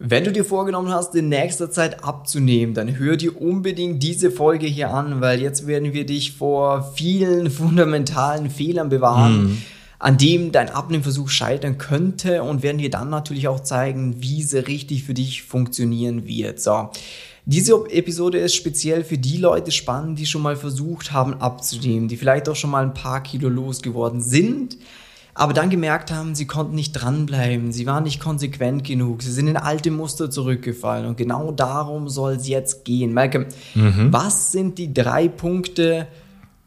[0.00, 4.66] Wenn du dir vorgenommen hast, in nächster Zeit abzunehmen, dann hör dir unbedingt diese Folge
[4.68, 9.62] hier an, weil jetzt werden wir dich vor vielen fundamentalen Fehlern bewahren, mm.
[9.98, 14.64] an dem dein Abnehmversuch scheitern könnte und werden dir dann natürlich auch zeigen, wie sie
[14.64, 16.60] richtig für dich funktionieren wird.
[16.60, 16.90] So.
[17.44, 22.16] Diese Episode ist speziell für die Leute spannend, die schon mal versucht haben abzunehmen, die
[22.16, 24.76] vielleicht auch schon mal ein paar Kilo losgeworden sind
[25.38, 29.46] aber dann gemerkt haben, sie konnten nicht dranbleiben, sie waren nicht konsequent genug, sie sind
[29.46, 33.14] in alte Muster zurückgefallen und genau darum soll es jetzt gehen.
[33.14, 33.46] Malcolm,
[33.76, 34.08] mhm.
[34.10, 36.08] was sind die drei Punkte,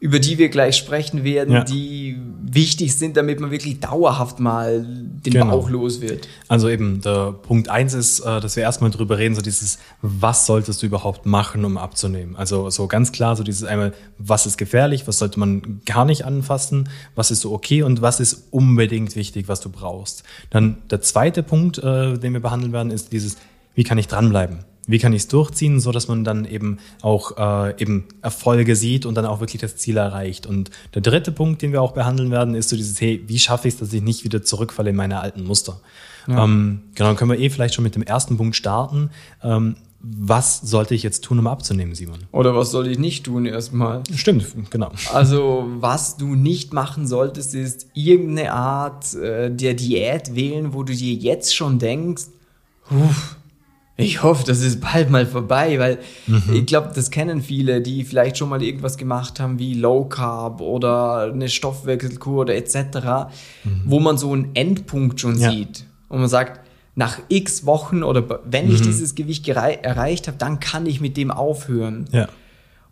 [0.02, 1.62] über die wir gleich sprechen werden, ja.
[1.62, 5.50] die wichtig sind, damit man wirklich dauerhaft mal den genau.
[5.50, 6.26] Bauch los wird.
[6.48, 10.44] Also eben, der Punkt eins ist, äh, dass wir erstmal drüber reden, so dieses, was
[10.44, 12.34] solltest du überhaupt machen, um abzunehmen?
[12.34, 16.24] Also so ganz klar, so dieses einmal, was ist gefährlich, was sollte man gar nicht
[16.24, 20.24] anfassen, was ist so okay und was ist unbedingt wichtig, was du brauchst.
[20.50, 23.36] Dann der zweite Punkt, äh, den wir behandeln werden, ist dieses,
[23.76, 24.64] wie kann ich dranbleiben?
[24.86, 29.06] Wie kann ich es durchziehen, so dass man dann eben auch äh, eben Erfolge sieht
[29.06, 30.46] und dann auch wirklich das Ziel erreicht.
[30.46, 33.68] Und der dritte Punkt, den wir auch behandeln werden, ist so dieses, hey, wie schaffe
[33.68, 35.80] ich es, dass ich nicht wieder zurückfalle in meine alten Muster?
[36.26, 36.44] Ja.
[36.44, 39.10] Ähm, genau, dann können wir eh vielleicht schon mit dem ersten Punkt starten.
[39.42, 42.18] Ähm, was sollte ich jetzt tun, um abzunehmen, Simon?
[42.32, 44.02] Oder was soll ich nicht tun erstmal?
[44.12, 44.90] Stimmt, genau.
[45.12, 50.92] Also, was du nicht machen solltest, ist irgendeine Art äh, der Diät wählen, wo du
[50.92, 52.24] dir jetzt schon denkst,
[52.90, 53.36] uff,
[53.96, 56.54] ich hoffe, das ist bald mal vorbei, weil mhm.
[56.54, 60.60] ich glaube, das kennen viele, die vielleicht schon mal irgendwas gemacht haben wie Low Carb
[60.60, 62.76] oder eine Stoffwechselkur oder etc.,
[63.64, 63.82] mhm.
[63.84, 65.50] wo man so einen Endpunkt schon ja.
[65.50, 66.60] sieht und man sagt,
[66.94, 68.74] nach x Wochen oder wenn mhm.
[68.74, 72.06] ich dieses Gewicht erreicht habe, dann kann ich mit dem aufhören.
[72.12, 72.28] Ja.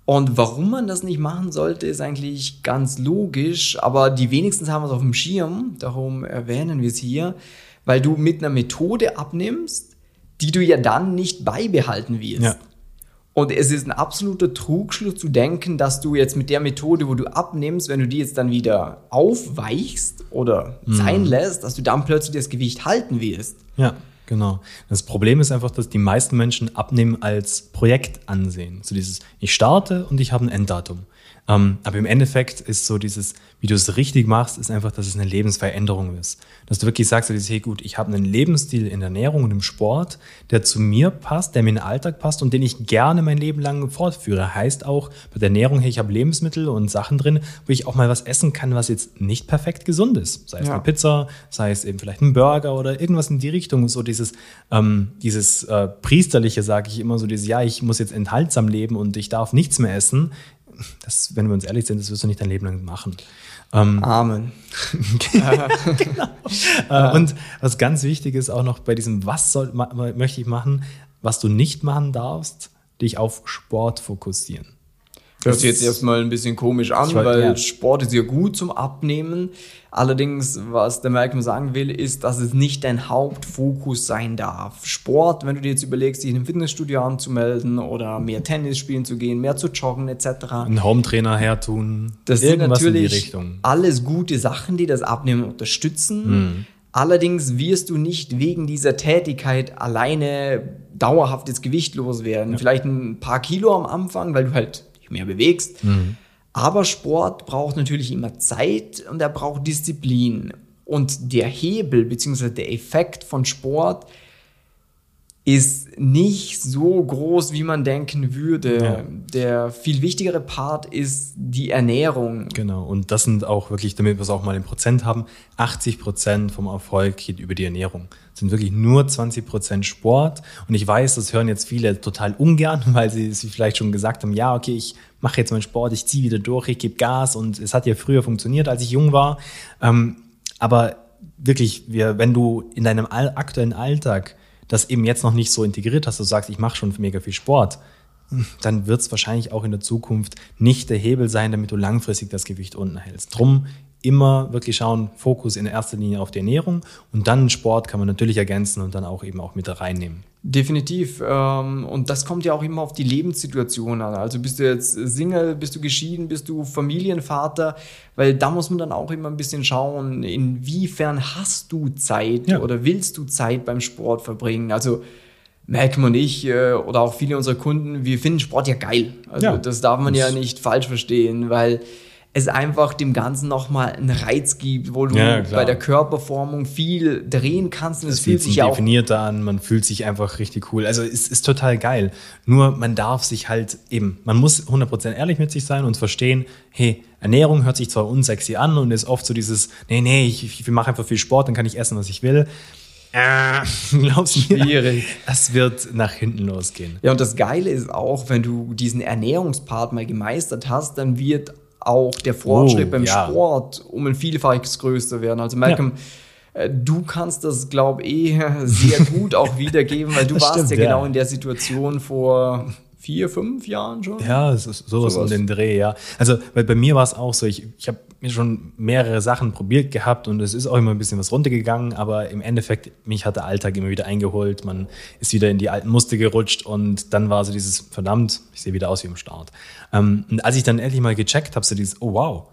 [0.06, 4.84] Und warum man das nicht machen sollte, ist eigentlich ganz logisch, aber die wenigsten haben
[4.84, 7.34] es auf dem Schirm, darum erwähnen wir es hier,
[7.84, 9.96] weil du mit einer Methode abnimmst,
[10.41, 12.42] die du ja dann nicht beibehalten wirst.
[12.42, 12.56] Ja.
[13.33, 17.14] Und es ist ein absoluter Trugschluss zu denken, dass du jetzt mit der Methode, wo
[17.14, 20.94] du abnimmst, wenn du die jetzt dann wieder aufweichst oder mhm.
[20.94, 23.56] sein lässt, dass du dann plötzlich das Gewicht halten wirst.
[23.76, 23.94] Ja,
[24.26, 24.60] genau.
[24.88, 28.81] Das Problem ist einfach, dass die meisten Menschen Abnehmen als Projekt ansehen.
[28.82, 31.00] So dieses, ich starte und ich habe ein Enddatum.
[31.50, 35.08] Ähm, aber im Endeffekt ist so dieses, wie du es richtig machst, ist einfach, dass
[35.08, 36.41] es eine Lebensveränderung ist.
[36.66, 39.60] Dass du wirklich sagst, hey gut, ich habe einen Lebensstil in der Ernährung und im
[39.60, 40.19] Sport,
[40.50, 43.36] der zu mir passt, der mir in den Alltag passt und den ich gerne mein
[43.36, 44.54] Leben lang fortführe.
[44.54, 47.96] Heißt auch bei der Ernährung, hey, ich habe Lebensmittel und Sachen drin, wo ich auch
[47.96, 50.48] mal was essen kann, was jetzt nicht perfekt gesund ist.
[50.48, 50.74] Sei es ja.
[50.74, 53.88] eine Pizza, sei es eben vielleicht ein Burger oder irgendwas in die Richtung.
[53.88, 54.34] So dieses,
[54.70, 58.94] ähm, dieses äh, priesterliche, sage ich immer so, dieses, ja, ich muss jetzt enthaltsam leben
[58.94, 60.30] und ich darf nichts mehr essen
[61.02, 63.16] das, wenn wir uns ehrlich sind, das wirst du nicht dein Leben lang machen.
[63.72, 64.52] Ähm, Amen.
[65.32, 66.28] genau.
[66.88, 70.84] Äh, und was ganz wichtig ist auch noch bei diesem, was soll, möchte ich machen,
[71.22, 72.70] was du nicht machen darfst,
[73.00, 74.66] dich auf Sport fokussieren.
[75.44, 77.56] Hört sich jetzt erstmal ein bisschen komisch an, wollt, weil ja.
[77.56, 79.50] Sport ist ja gut zum Abnehmen.
[79.90, 84.86] Allerdings, was der Malcolm sagen will, ist, dass es nicht dein Hauptfokus sein darf.
[84.86, 89.04] Sport, wenn du dir jetzt überlegst, dich in einem Fitnessstudio anzumelden oder mehr Tennis spielen
[89.04, 90.26] zu gehen, mehr zu joggen etc.
[90.52, 92.12] Einen Hometrainer hertun.
[92.26, 96.24] Das sind natürlich alles gute Sachen, die das Abnehmen unterstützen.
[96.24, 96.66] Hm.
[96.92, 100.62] Allerdings wirst du nicht wegen dieser Tätigkeit alleine
[100.94, 102.52] dauerhaftes Gewicht loswerden.
[102.52, 102.58] Ja.
[102.58, 105.84] Vielleicht ein paar Kilo am Anfang, weil du halt mehr bewegst.
[105.84, 106.16] Mhm.
[106.53, 110.53] Aber Sport braucht natürlich immer Zeit und er braucht Disziplin.
[110.84, 112.50] Und der Hebel bzw.
[112.50, 114.06] der Effekt von Sport
[115.44, 118.84] ist nicht so groß, wie man denken würde.
[118.84, 119.04] Ja.
[119.32, 122.48] Der viel wichtigere Part ist die Ernährung.
[122.52, 125.24] Genau, und das sind auch wirklich, damit wir es auch mal in Prozent haben,
[125.56, 128.08] 80 Prozent vom Erfolg geht über die Ernährung.
[128.34, 130.42] Es sind wirklich nur 20 Prozent Sport.
[130.68, 134.22] Und ich weiß, das hören jetzt viele total ungern, weil sie, sie vielleicht schon gesagt
[134.22, 137.34] haben, ja, okay, ich mache jetzt meinen Sport, ich ziehe wieder durch, ich gebe Gas
[137.34, 139.38] und es hat ja früher funktioniert, als ich jung war.
[139.80, 140.16] Ähm,
[140.58, 140.96] aber
[141.38, 144.36] wirklich, wir, wenn du in deinem aktuellen Alltag
[144.70, 147.32] das eben jetzt noch nicht so integriert hast, du sagst, ich mache schon mega viel
[147.32, 147.78] Sport,
[148.62, 152.31] dann wird es wahrscheinlich auch in der Zukunft nicht der Hebel sein, damit du langfristig
[152.31, 153.37] das Gewicht unten hältst.
[153.37, 153.67] Drum
[154.02, 156.82] immer wirklich schauen, Fokus in erster Linie auf die Ernährung
[157.12, 160.25] und dann Sport kann man natürlich ergänzen und dann auch eben auch mit reinnehmen.
[160.43, 161.23] Definitiv.
[161.26, 164.14] Ähm, und das kommt ja auch immer auf die Lebenssituation an.
[164.14, 167.76] Also bist du jetzt Single, bist du geschieden, bist du Familienvater,
[168.17, 172.61] weil da muss man dann auch immer ein bisschen schauen, inwiefern hast du Zeit ja.
[172.61, 174.73] oder willst du Zeit beim Sport verbringen.
[174.73, 175.03] Also
[175.67, 179.12] Malcolm und ich äh, oder auch viele unserer Kunden, wir finden Sport ja geil.
[179.31, 179.56] Also ja.
[179.58, 181.81] das darf man ja nicht falsch verstehen, weil
[182.32, 187.29] es einfach dem Ganzen nochmal einen Reiz gibt, wo du Ja, bei der Körperformung viel
[187.29, 190.73] drehen kannst und es fühlt sich ja auch definierter an, man fühlt sich einfach richtig
[190.73, 190.87] cool.
[190.87, 192.12] Also es ist total geil.
[192.47, 196.47] Nur man darf sich halt eben, man muss 100% ehrlich mit sich sein und verstehen,
[196.71, 200.61] hey, Ernährung hört sich zwar unsexy an und ist oft so dieses, nee, nee, ich,
[200.61, 202.47] ich mache einfach viel Sport, dann kann ich essen, was ich will.
[203.12, 204.62] Äh, glaubst du mir?
[204.65, 205.05] Schwierig.
[205.27, 207.00] Das wird nach hinten losgehen.
[207.03, 211.53] Ja, und das Geile ist auch, wenn du diesen Ernährungspart mal gemeistert hast, dann wird
[211.81, 213.27] auch der Fortschritt Oh, beim ja.
[213.29, 215.41] Sport um ein Vielfaches größer werden.
[215.41, 215.93] Also Malcolm,
[216.53, 220.55] äh, du kannst das, glaube ich, eh sehr gut auch wiedergeben, weil du Das warst
[220.55, 220.82] stimmt, ja ja.
[220.85, 222.67] genau in der Situation vor
[222.99, 224.19] vier, fünf Jahren schon.
[224.21, 225.31] Ja, es ist sowas, Sowas.
[225.31, 225.94] um den Dreh, ja.
[226.19, 229.93] Also, weil bei mir war es auch so, ich, ich habe schon mehrere Sachen probiert
[229.93, 233.37] gehabt und es ist auch immer ein bisschen was runtergegangen, aber im Endeffekt, mich hat
[233.37, 234.88] der Alltag immer wieder eingeholt, man
[235.20, 238.75] ist wieder in die alten Muster gerutscht und dann war so dieses, verdammt, ich sehe
[238.75, 239.50] wieder aus wie im Start.
[239.93, 242.49] Ähm, und als ich dann endlich mal gecheckt habe, so dieses, oh wow,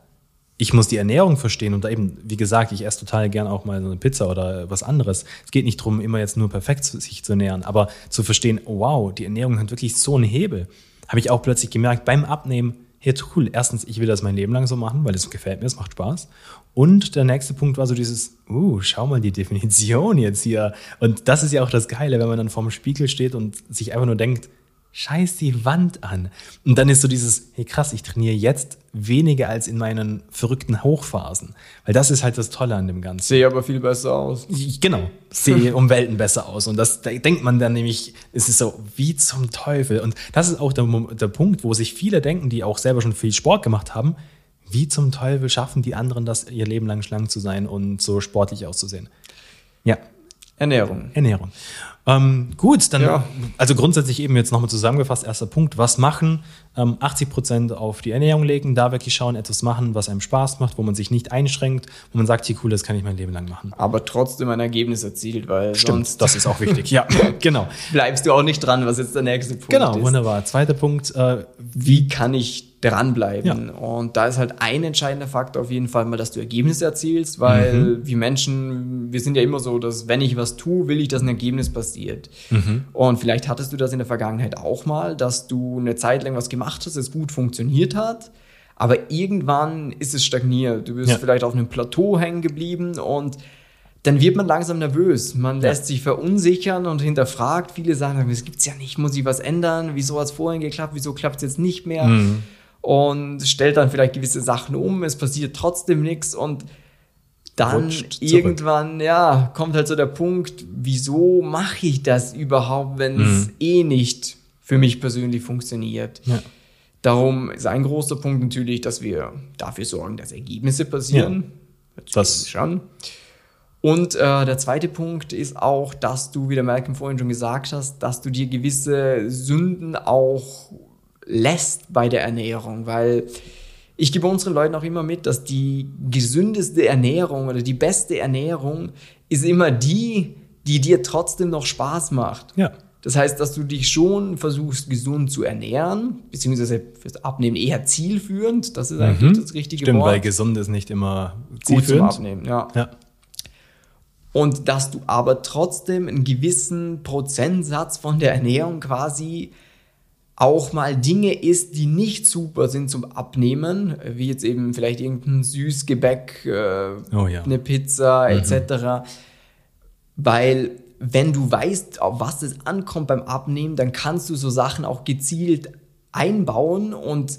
[0.57, 3.65] ich muss die Ernährung verstehen und da eben, wie gesagt, ich esse total gern auch
[3.65, 5.25] mal so eine Pizza oder was anderes.
[5.45, 8.79] Es geht nicht darum, immer jetzt nur perfekt sich zu ernähren, aber zu verstehen, oh
[8.79, 10.67] wow, die Ernährung hat wirklich so einen Hebel.
[11.07, 14.53] Habe ich auch plötzlich gemerkt beim Abnehmen, hey, cool, erstens, ich will das mein Leben
[14.53, 16.29] lang so machen, weil es gefällt mir, es macht Spaß.
[16.73, 20.73] Und der nächste Punkt war so dieses, uh, schau mal die Definition jetzt hier.
[20.99, 23.93] Und das ist ja auch das Geile, wenn man dann vorm Spiegel steht und sich
[23.93, 24.49] einfach nur denkt,
[24.91, 26.31] scheiß die Wand an.
[26.65, 30.83] Und dann ist so dieses, hey krass, ich trainiere jetzt weniger als in meinen verrückten
[30.83, 31.53] Hochphasen.
[31.85, 33.27] Weil das ist halt das Tolle an dem Ganzen.
[33.27, 34.47] Sehe aber viel besser aus.
[34.81, 36.67] Genau, sehe um Welten besser aus.
[36.67, 39.99] Und das da denkt man dann nämlich, es ist so, wie zum Teufel.
[39.99, 43.13] Und das ist auch der, der Punkt, wo sich viele denken, die auch selber schon
[43.13, 44.15] viel Sport gemacht haben,
[44.69, 48.19] wie zum Teufel schaffen die anderen das, ihr Leben lang schlank zu sein und so
[48.19, 49.09] sportlich auszusehen.
[49.83, 49.97] Ja,
[50.57, 51.11] Ernährung.
[51.13, 51.51] Ernährung.
[52.07, 53.23] Ähm, gut, dann, Ja.
[53.57, 56.41] also grundsätzlich eben jetzt nochmal zusammengefasst, erster Punkt, was machen?
[56.77, 60.61] Ähm, 80 Prozent auf die Ernährung legen, da wirklich schauen, etwas machen, was einem Spaß
[60.61, 63.17] macht, wo man sich nicht einschränkt, wo man sagt, hier cool, das kann ich mein
[63.17, 63.73] Leben lang machen.
[63.77, 66.89] Aber trotzdem ein Ergebnis erzielt, weil sonst das ist auch wichtig.
[66.91, 67.05] ja,
[67.41, 67.67] genau.
[67.91, 70.01] bleibst du auch nicht dran, was jetzt der nächste Punkt Genau, ist.
[70.01, 70.45] wunderbar.
[70.45, 73.69] Zweiter Punkt, äh, wie kann ich dranbleiben?
[73.69, 77.39] Und da ist halt ein entscheidender Faktor auf jeden Fall mal, dass du Ergebnisse erzielst,
[77.39, 78.05] weil Mhm.
[78.07, 81.21] wir Menschen, wir sind ja immer so, dass wenn ich was tue, will ich, dass
[81.21, 82.29] ein Ergebnis passiert.
[82.49, 82.85] Mhm.
[82.93, 86.35] Und vielleicht hattest du das in der Vergangenheit auch mal, dass du eine Zeit lang
[86.35, 88.31] was gemacht hast, es gut funktioniert hat.
[88.75, 90.87] Aber irgendwann ist es stagniert.
[90.87, 91.17] Du bist Ja.
[91.17, 93.37] vielleicht auf einem Plateau hängen geblieben und
[94.03, 95.33] dann wird man langsam nervös.
[95.35, 97.71] Man lässt sich verunsichern und hinterfragt.
[97.71, 99.91] Viele sagen, es gibt's ja nicht, muss ich was ändern?
[99.95, 100.93] Wieso hat es vorhin geklappt?
[100.95, 102.05] Wieso klappt es jetzt nicht mehr?
[102.05, 102.43] Mhm.
[102.81, 105.03] Und stellt dann vielleicht gewisse Sachen um.
[105.03, 106.65] Es passiert trotzdem nichts und
[107.55, 108.31] dann Rutscht zurück.
[108.31, 113.83] irgendwann, ja, kommt halt so der Punkt, wieso mache ich das überhaupt, wenn es eh
[113.83, 116.21] nicht für mich persönlich funktioniert?
[116.25, 116.39] ja.
[117.03, 121.51] Darum ist ein großer Punkt natürlich, dass wir dafür sorgen, dass Ergebnisse passieren.
[122.03, 122.81] Sich Das- an.
[123.81, 127.71] Und äh, der zweite Punkt ist auch, dass du, wie der Malcolm vorhin schon gesagt
[127.71, 130.71] hast, dass du dir gewisse Sünden auch
[131.27, 133.27] lässt bei der Ernährung, weil
[133.97, 138.91] ich gebe unseren Leuten auch immer mit, dass die gesündeste Ernährung oder die beste Ernährung
[139.29, 140.35] ist immer die,
[140.65, 142.53] die dir trotzdem noch Spaß macht.
[142.55, 142.71] Ja.
[143.01, 148.75] Das heißt, dass du dich schon versuchst, gesund zu ernähren, beziehungsweise fürs Abnehmen eher zielführend.
[148.75, 149.85] Das ist eigentlich das richtige Mhm.
[149.85, 150.23] Stimmt, weil Wort.
[150.23, 152.13] gesund ist nicht immer Gut zum zielführend.
[152.13, 152.67] Abnehmen, ja.
[152.75, 152.89] Ja.
[154.33, 159.51] Und dass du aber trotzdem einen gewissen Prozentsatz von der Ernährung quasi
[160.39, 165.43] auch mal Dinge isst, die nicht super sind zum Abnehmen, wie jetzt eben vielleicht irgendein
[165.43, 167.41] Süßgebäck, äh, Oh ja.
[167.43, 169.07] eine Pizza etc.
[170.15, 174.85] Weil wenn du weißt, auf was es ankommt beim Abnehmen, dann kannst du so Sachen
[174.85, 175.69] auch gezielt
[176.11, 177.37] einbauen und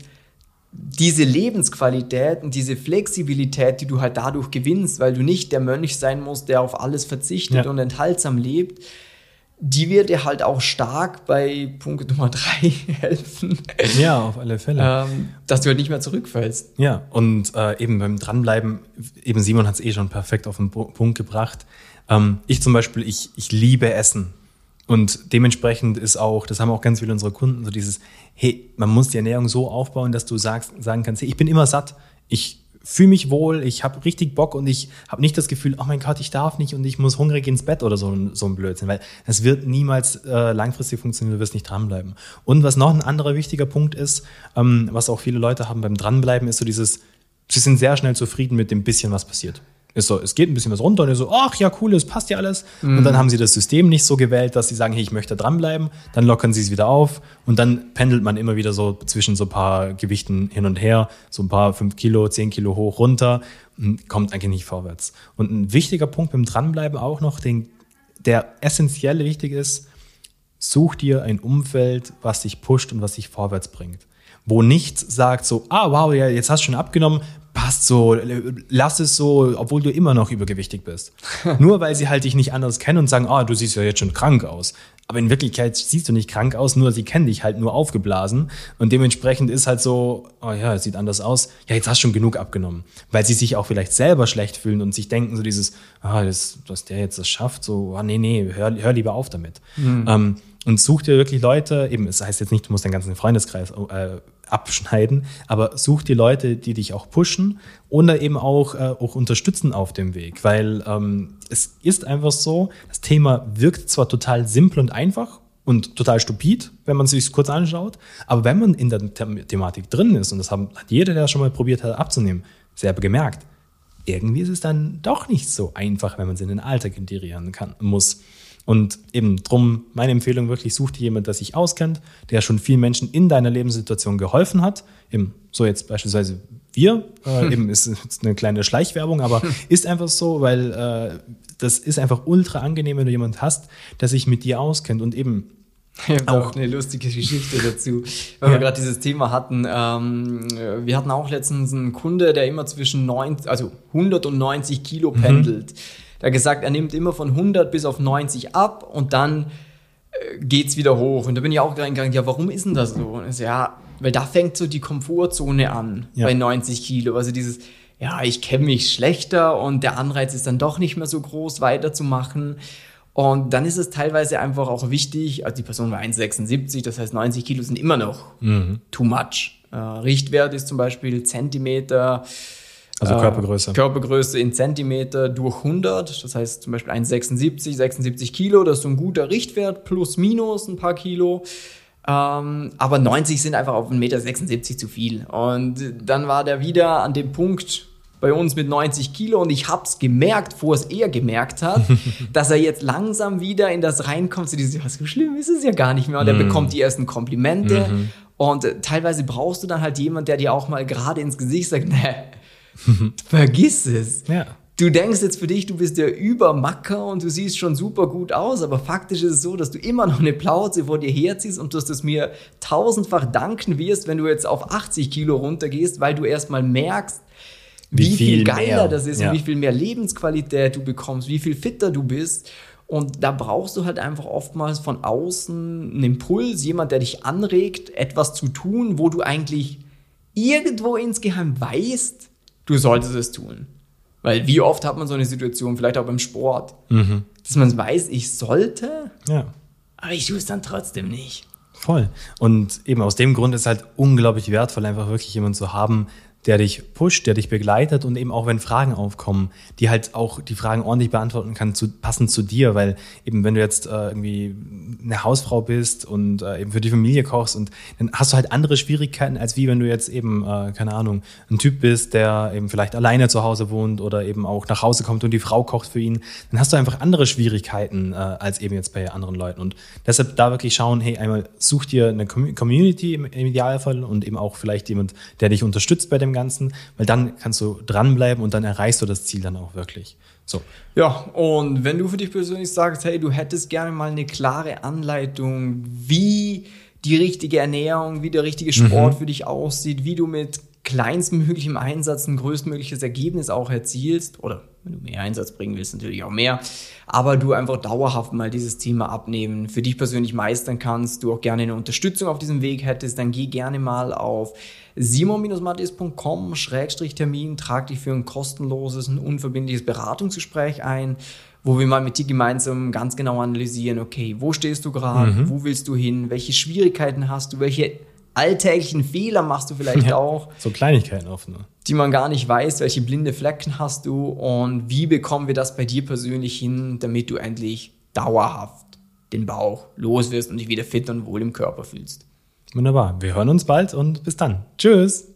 [0.72, 5.96] diese Lebensqualität und diese Flexibilität, die du halt dadurch gewinnst, weil du nicht der Mönch
[5.96, 7.70] sein musst, der auf alles verzichtet Ja.
[7.70, 8.84] und enthaltsam lebt,
[9.60, 12.68] die wird dir halt auch stark bei Punkt Nummer drei
[13.00, 13.58] helfen,
[13.98, 14.80] ja, auf alle Fälle.
[15.10, 16.70] ähm, dass du halt nicht mehr zurückfällst.
[16.78, 18.80] Ja, und äh, eben beim Dranbleiben,
[19.24, 21.66] eben Simon hat es eh schon perfekt auf den Pu- Punkt gebracht.
[22.08, 24.32] Ähm, ich zum Beispiel, ich, ich liebe Essen.
[24.86, 28.00] Und dementsprechend ist auch, das haben auch ganz viele unserer Kunden, so dieses,
[28.34, 31.46] hey, man muss die Ernährung so aufbauen, dass du sagst, sagen kannst, hey, ich bin
[31.46, 31.94] immer satt,
[32.28, 35.84] ich fühle mich wohl, ich habe richtig Bock und ich habe nicht das Gefühl, oh
[35.86, 38.46] mein Gott, ich darf nicht und ich muss hungrig ins Bett oder so, ein- so
[38.46, 42.14] ein Blödsinn, weil es wird niemals äh, langfristig funktionieren, du wirst nicht dranbleiben.
[42.46, 44.22] Und was noch ein anderer wichtiger Punkt ist,
[44.56, 47.00] ähm, was auch viele Leute haben beim Dranbleiben, ist so dieses,
[47.50, 49.60] sie sind sehr schnell zufrieden mit dem bisschen, was passiert.
[49.94, 52.04] Ist so, es geht ein bisschen was runter und ihr so, ach ja, cool, es
[52.04, 52.64] passt ja alles.
[52.82, 55.34] Und dann haben sie das System nicht so gewählt, dass sie sagen, hey, ich möchte
[55.34, 55.90] dranbleiben.
[56.12, 59.44] Dann lockern sie es wieder auf und dann pendelt man immer wieder so zwischen so
[59.44, 63.40] ein paar Gewichten hin und her, so ein paar fünf Kilo, zehn Kilo hoch, runter
[63.76, 65.12] und kommt eigentlich nicht vorwärts.
[65.36, 67.70] Und ein wichtiger Punkt beim Dranbleiben auch noch, den,
[68.20, 69.88] der essentiell wichtig ist,
[70.58, 74.06] such dir ein Umfeld, was dich pusht und was dich vorwärts bringt.
[74.44, 77.20] Wo nichts sagt so, ah wow, ja, jetzt hast du schon abgenommen,
[77.58, 78.16] passt so,
[78.68, 81.12] lass es so, obwohl du immer noch übergewichtig bist.
[81.58, 83.98] nur weil sie halt dich nicht anders kennen und sagen, ah, du siehst ja jetzt
[83.98, 84.74] schon krank aus.
[85.08, 88.52] Aber in Wirklichkeit siehst du nicht krank aus, nur sie kennen dich halt nur aufgeblasen.
[88.78, 91.48] Und dementsprechend ist halt so, oh ja, es sieht anders aus.
[91.68, 92.84] Ja, jetzt hast du schon genug abgenommen.
[93.10, 96.60] Weil sie sich auch vielleicht selber schlecht fühlen und sich denken, so dieses, ah, das,
[96.68, 99.60] dass der jetzt das schafft, so, ah, nee, nee, hör, hör lieber auf damit.
[99.76, 100.04] Mhm.
[100.06, 100.36] Ähm,
[100.68, 103.70] und such dir wirklich Leute, eben, es heißt jetzt nicht, du musst deinen ganzen Freundeskreis
[103.70, 107.58] äh, abschneiden, aber such dir Leute, die dich auch pushen
[107.88, 112.68] oder eben auch, äh, auch unterstützen auf dem Weg, weil ähm, es ist einfach so,
[112.88, 117.32] das Thema wirkt zwar total simpel und einfach und total stupid, wenn man es sich
[117.32, 120.90] kurz anschaut, aber wenn man in der The Thematik drin ist, und das haben, hat
[120.90, 122.44] jeder, der schon mal probiert hat abzunehmen,
[122.74, 123.46] selber gemerkt,
[124.04, 127.52] irgendwie ist es dann doch nicht so einfach, wenn man es in den Alltag integrieren
[127.52, 128.20] kann, muss.
[128.68, 132.80] Und eben drum meine Empfehlung wirklich, such dir jemand, der sich auskennt, der schon vielen
[132.80, 134.84] Menschen in deiner Lebenssituation geholfen hat.
[135.10, 136.42] Eben so jetzt beispielsweise
[136.74, 141.18] wir, äh, eben ist, ist eine kleine Schleichwerbung, aber ist einfach so, weil äh,
[141.56, 143.70] das ist einfach ultra angenehm, wenn du jemand hast,
[144.00, 145.48] der sich mit dir auskennt und eben
[146.26, 148.02] auch eine lustige Geschichte dazu,
[148.40, 148.54] weil ja.
[148.56, 149.66] wir gerade dieses Thema hatten.
[149.66, 150.46] Ähm,
[150.84, 155.12] wir hatten auch letztens einen Kunde, der immer zwischen 90, also 100 und 90 Kilo
[155.12, 155.22] mhm.
[155.22, 155.72] pendelt.
[155.72, 155.78] Mhm.
[156.20, 159.46] Der hat gesagt, er nimmt immer von 100 bis auf 90 ab und dann
[160.10, 161.26] äh, geht's wieder hoch.
[161.26, 163.06] Und da bin ich auch reingegangen, ja, warum ist denn das so?
[163.06, 166.26] Und so, ja, weil da fängt so die Komfortzone an ja.
[166.26, 167.16] bei 90 Kilo.
[167.16, 167.60] Also dieses,
[167.98, 171.60] ja, ich kenne mich schlechter und der Anreiz ist dann doch nicht mehr so groß,
[171.60, 172.56] weiterzumachen.
[173.12, 177.12] Und dann ist es teilweise einfach auch wichtig, also die Person war 1,76, das heißt
[177.12, 178.80] 90 Kilo sind immer noch mhm.
[178.92, 179.58] too much.
[179.72, 182.24] Äh, Richtwert ist zum Beispiel Zentimeter,
[183.00, 183.72] also äh, Körpergröße.
[183.72, 186.24] Körpergröße in Zentimeter durch 100.
[186.24, 188.64] Das heißt zum Beispiel 1,76, 76 Kilo.
[188.64, 191.44] Das ist so ein guter Richtwert, plus minus ein paar Kilo.
[192.06, 195.26] Ähm, aber 90 sind einfach auf 1,76 Meter zu viel.
[195.26, 197.86] Und dann war der wieder an dem Punkt
[198.20, 201.82] bei uns mit 90 Kilo und ich hab's gemerkt, vor es er gemerkt hat,
[202.32, 205.62] dass er jetzt langsam wieder in das reinkommt, so dieses, was so schlimm ist es
[205.62, 206.18] ja gar nicht mehr.
[206.18, 206.38] Und er mm.
[206.38, 207.80] bekommt die ersten Komplimente.
[207.80, 208.06] Mm -hmm.
[208.38, 211.88] Und teilweise brauchst du dann halt jemand, der dir auch mal gerade ins Gesicht sagt,
[211.88, 212.24] ne,
[213.28, 214.24] Vergiss es.
[214.28, 214.46] Ja.
[214.78, 218.32] Du denkst jetzt für dich, du bist der Übermacker und du siehst schon super gut
[218.32, 221.58] aus, aber faktisch ist es so, dass du immer noch eine Plauze vor dir herziehst
[221.58, 222.30] und dass du es mir
[222.60, 227.22] tausendfach danken wirst, wenn du jetzt auf 80 Kilo runtergehst, weil du erstmal merkst,
[227.90, 228.88] wie, wie viel, viel, geiler mehr.
[228.88, 229.30] das ist ja.
[229.30, 232.48] und wie viel mehr Lebensqualität du bekommst, wie viel fitter du bist.
[232.86, 237.90] Und da brauchst du halt einfach oftmals von außen einen Impuls, jemand, der dich anregt,
[237.90, 239.80] etwas zu tun, wo du eigentlich
[240.34, 242.30] irgendwo insgeheim weißt,
[242.68, 243.66] du solltest es tun.
[244.22, 247.24] Weil wie oft hat man so eine Situation, vielleicht auch beim Sport, mhm.
[247.42, 249.46] dass man weiß, ich sollte, ja.
[249.96, 251.46] aber ich tue es dann trotzdem nicht.
[251.72, 252.10] Voll.
[252.40, 256.08] Und eben aus dem Grund ist halt unglaublich wertvoll, einfach wirklich jemanden zu haben,
[256.46, 260.40] der dich pusht, der dich begleitet und eben auch wenn Fragen aufkommen, die halt auch
[260.40, 264.08] die Fragen ordentlich beantworten kann, zu, passend zu dir, weil eben wenn du jetzt äh,
[264.08, 264.54] irgendwie
[265.08, 268.52] eine Hausfrau bist und äh, eben für die Familie kochst und dann hast du halt
[268.52, 272.52] andere Schwierigkeiten, als wie wenn du jetzt eben, äh, keine Ahnung, ein Typ bist, der
[272.54, 275.64] eben vielleicht alleine zu Hause wohnt oder eben auch nach Hause kommt und die Frau
[275.64, 279.34] kocht für ihn, dann hast du einfach andere Schwierigkeiten äh, als eben jetzt bei anderen
[279.34, 279.74] Leuten und
[280.06, 284.56] deshalb da wirklich schauen, hey, einmal such dir eine Community im Idealfall und eben auch
[284.56, 288.64] vielleicht jemand, der dich unterstützt bei dem Ganzen, weil dann kannst du dranbleiben und dann
[288.64, 290.16] erreichst du das Ziel dann auch wirklich.
[290.48, 290.62] So.
[290.94, 294.82] Ja, und wenn du für dich persönlich sagst, hey, du hättest gerne mal eine klare
[294.82, 296.64] Anleitung, wie
[297.04, 299.18] die richtige Ernährung, wie der richtige Sport mhm.
[299.18, 304.98] für dich aussieht, wie du mit kleinstmöglichem Einsatz ein größtmögliches Ergebnis auch erzielst oder wenn
[304.98, 306.60] du mehr Einsatz bringen willst, natürlich auch mehr,
[307.06, 311.40] aber du einfach dauerhaft mal dieses Thema abnehmen, für dich persönlich meistern kannst, du auch
[311.40, 314.54] gerne eine Unterstützung auf diesem Weg hättest, dann geh gerne mal auf
[314.96, 321.16] simon-mattis.com-termin, trag dich für ein kostenloses und unverbindliches Beratungsgespräch ein,
[321.62, 325.50] wo wir mal mit dir gemeinsam ganz genau analysieren, okay, wo stehst du gerade, mhm.
[325.50, 327.98] wo willst du hin, welche Schwierigkeiten hast du, welche
[328.34, 330.48] alltäglichen Fehler machst du vielleicht ja, auch.
[330.58, 331.66] So Kleinigkeiten oft nur.
[331.86, 335.76] Die man gar nicht weiß, welche blinde Flecken hast du und wie bekommen wir das
[335.76, 338.86] bei dir persönlich hin, damit du endlich dauerhaft
[339.32, 342.26] den Bauch los wirst und dich wieder fit und wohl im Körper fühlst.
[342.74, 343.20] Wunderbar.
[343.20, 344.64] Wir hören uns bald und bis dann.
[344.76, 345.28] Tschüss.